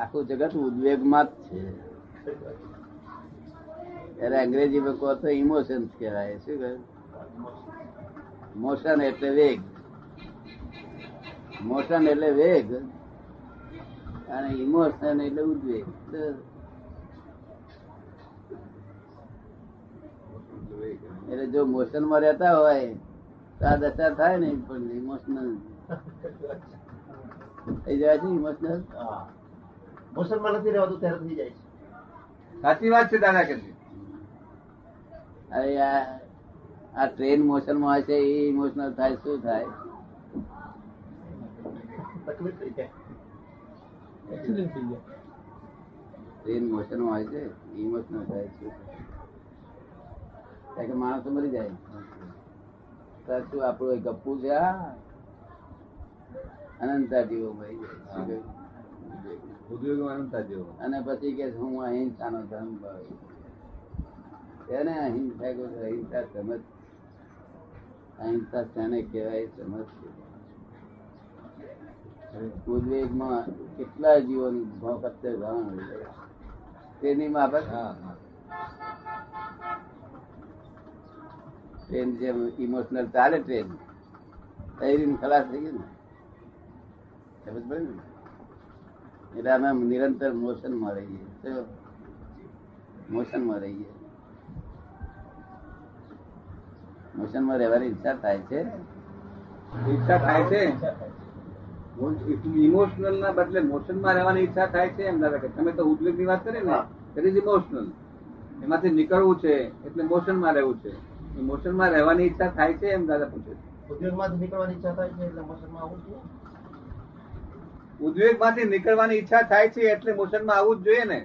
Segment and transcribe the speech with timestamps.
[0.00, 1.60] આખું જગત ઉદ્વેગમાં જ છે.
[4.16, 6.70] ત્યારે અંગ્રેજીમાં કહો તો ઇમોશન્સ કહેવાય, શું કહે
[8.62, 9.60] મોશન એટલે વેગ.
[11.68, 12.68] મોશન એટલે વેગ
[14.34, 15.86] અને ઇમોશન એટલે ઉદ્વેગ.
[21.30, 22.94] એટલે જો મોશનમાં રહેતા હોય,
[23.58, 25.48] તો આ દશા થાય ને પણ ઇમોશનલ
[27.84, 28.80] થઈ જાય છે ઇમોશનલ
[30.16, 31.56] મોશનમાં નથી રહેવાતું ત્યારે થઈ જાય છે.
[32.54, 33.54] સાચી વાત છે દાદા કે
[35.56, 35.70] અરે
[36.96, 39.68] આ ટ્રેન મોશનમાં હોય છે એ ઇમોશનલ થાય શું થાય?
[42.26, 42.90] તકલીફ થઈ જાય.
[46.36, 47.40] ટ્રેન મોશનમાં હોય છે
[47.82, 48.72] ઇમોશનલ થાય શું
[50.74, 51.72] કારણ કે માણસો મરી જાય.
[53.46, 54.96] શું આપણું ગપ્પુ છે અનંત
[56.82, 58.36] અનંતા જીવો મરી જાય
[60.80, 62.72] અને પછી કે હું અહિંસાનો ધર્મ
[64.70, 65.46] એને અહિંસા
[65.82, 66.60] અહિંસા સમજ
[68.18, 69.46] અહિંસા તેને કહેવાય?
[69.46, 69.86] સમજ
[72.66, 73.44] ઉદ્વેગમાં
[73.76, 75.78] કેટલા જીવોની ભોંકતે ગાણ
[77.00, 77.66] તેની માફક
[81.88, 83.68] ટ્રેન જેમ ઇમોશનલ ચાલે ટ્રેન
[84.78, 85.84] તૈરીને ખલાસ થઈ ગઈ ને.
[87.44, 88.15] સમજ પડે ને?
[89.34, 91.64] એટલે અમે નિરંતર મોશનમાં રહીએ
[93.10, 93.86] મોશન રહીએ.
[97.16, 98.60] મોશનમાં રહેવાની ઈચ્છા થાય છે?
[99.88, 100.62] ઈચ્છા થાય છે?
[102.56, 106.44] ઇમોશનલ ના બદલે મોશનમાં રહેવાની ઈચ્છા થાય છે એમ દાદા કે તમે તો ઉદ્વેગની વાત
[106.44, 106.78] કરી ને?
[107.16, 107.86] ઇટ ઇઝ ઇમોશનલ
[108.62, 109.52] એમાંથી નીકળવું છે
[109.86, 110.92] એટલે મોશનમાં રહેવું છે.
[111.40, 113.94] મોશનમાં રહેવાની ઈચ્છા થાય છે એમ દાદા પૂછે છે.
[113.94, 116.20] ઉદ્યોગમાંથી નીકળવાની ઈચ્છા થાય છે એટલે મોશનમાં આવું જોઈએ
[118.00, 121.18] ઉદ્વેગમાંથી નીકળવાની ઈચ્છા થાય છે એટલે મોશનમાં આવવું જ જોઈએ ને?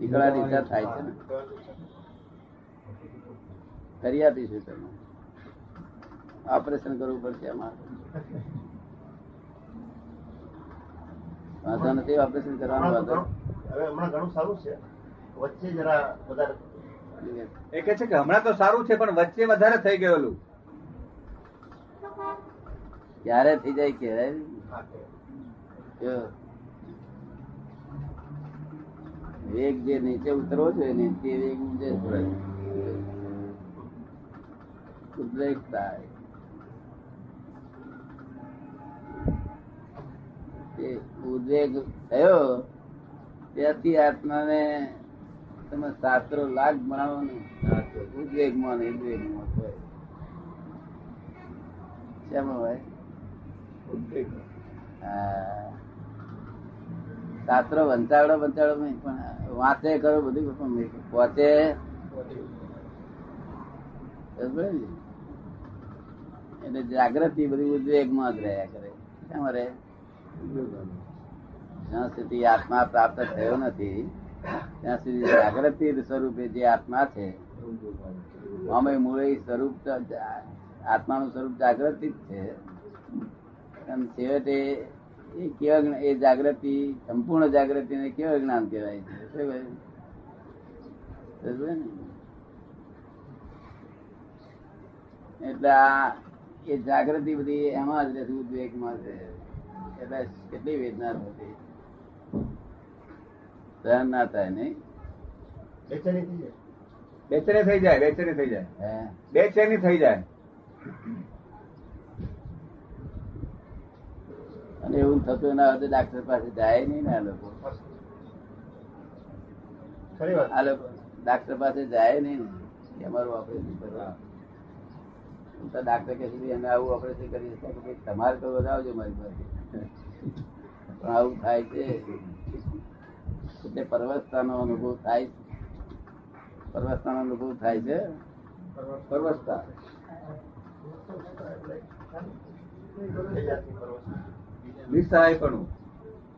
[0.00, 1.02] નીકળવાની ઈચ્છા થાય છે.
[1.02, 1.12] ને.
[4.02, 4.88] કરી આપીશું તમે.
[6.50, 7.76] ઓપરેશન કરવું પડશે અમારે
[11.64, 13.18] વાંધો નથી ઓપરેશન કરવાનું વાંધો
[13.70, 14.72] હવે હમણાં ઘણું સારું છે.
[15.36, 16.54] વચ્ચે જરા વધારે
[17.72, 20.36] એ કે છે કે હમણાં તો સારું છે પણ વચ્ચે વધારે થઈ ગયેલું.
[23.22, 24.32] ક્યારે થઈ જાય કહેવાય
[26.00, 26.14] કે.
[29.50, 32.24] વેગ જે નીચે ઉતરવો છે ને તે વેગ ઊંચે છોડાય.
[35.22, 35.58] ઉદ્વેગ
[42.12, 42.40] થાય.
[43.54, 44.60] ત્યાંથી આત્માને
[45.70, 47.32] તમે શાસ્ત્રો લાખ ભણાવો ને
[48.22, 49.72] ઉદ્વેગમાં ને ઉદ્વેગમાં હોય.
[52.30, 52.80] શેમાં હોય?
[57.46, 59.18] શાસ્ત્રો વંચાવડો વંચાવડો નહીં, પણ
[59.60, 60.76] વાંચે કરો બધું, પણ
[66.64, 68.90] એટલે જાગૃતિ બધી ઉદ્વેગમાં જ રહ્યા કરે.
[69.28, 69.66] કેમ રહે
[71.88, 74.00] જ્યાં સુધી આત્મા પ્રાપ્ત થયો નથી,
[74.80, 77.26] ત્યાં સુધી જાગૃતિ સ્વરૂપે જે આત્મા છે
[78.70, 79.74] અમે મૂળ સ્વરૂપ
[80.86, 82.40] આત્માનું સ્વરૂપ જાગૃતિ જ છે.
[83.92, 84.56] અને છેવટે
[85.36, 89.14] એ કેવા એ જાગૃતિ સંપૂર્ણ જાગૃતિ ને કેવા જ્ઞાન કહેવાય છે?
[95.44, 96.12] એટલે આ
[96.66, 99.14] એ જાગૃતિ બધી એમાં જ રહેશે ઉદ્વેગમાં છે
[100.02, 101.54] એટલે કેટલી વેદના થતી
[103.82, 104.74] સહન ના થાય નહીં?
[105.88, 106.50] બેચેની થઈ જાય.
[107.30, 108.66] બેચેની થઈ જાય બેચેની થઈ જાય.
[108.80, 109.06] હે?
[109.32, 110.22] બેચેની થઈ જાય.
[114.90, 117.52] અને એવું થતું ના હોય તો ડાક્ટર પાસે જાય નહીં ને આ લોકો.
[120.54, 120.84] આ લોકો
[121.24, 123.04] ડાક્ટર પાસે જાય નહીં ને.
[123.04, 124.16] અમારું ઓપરેશન કરવા
[125.72, 129.44] તો ડાક્ટર કે સુધી અમે આવું ઓપરેશન કરી શકીએ કે તમારે તો વધાવજો મારી પાસે.
[131.00, 131.84] પણ આવું થાય છે.
[133.64, 135.56] એટલે પરવસ્તાનો અનુભવ થાય છે.
[136.72, 137.98] પરવસતાનો અનુભવ થાય છે.
[139.08, 139.62] પરવસતા
[144.92, 145.66] એ જાતની પરવશ.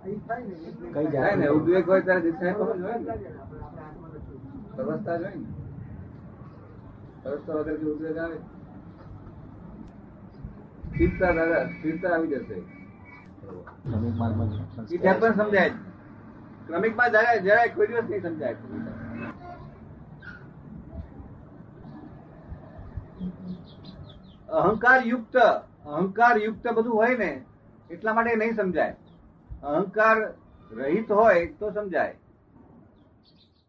[0.06, 3.14] નિસહાયપણું ને ઉદ્વેગ હોય ત્યારે નિસહાયપણું હોય ને.
[4.76, 5.46] સરસતા જ હોય ને.
[7.24, 8.36] સરસતા વગર કે ઉદ્વેગ આવે.
[10.88, 12.62] સ્થિરતા દાદા સ્થિરતા આવી જશે.
[14.98, 15.70] ત્યાં પણ સમજાય
[16.66, 18.56] ક્રમિકમાં જરાય જરાય કોઈ દિવસ નહીં સમજાય.
[24.48, 25.36] અહંકાર યુક્ત
[25.86, 27.44] અહંકાર યુક્ત બધું હોય ને
[27.92, 28.96] એટલા માટે નહીં સમજાય.
[29.62, 30.16] અહંકાર
[30.72, 32.14] રહિત હોય તો સમજાય.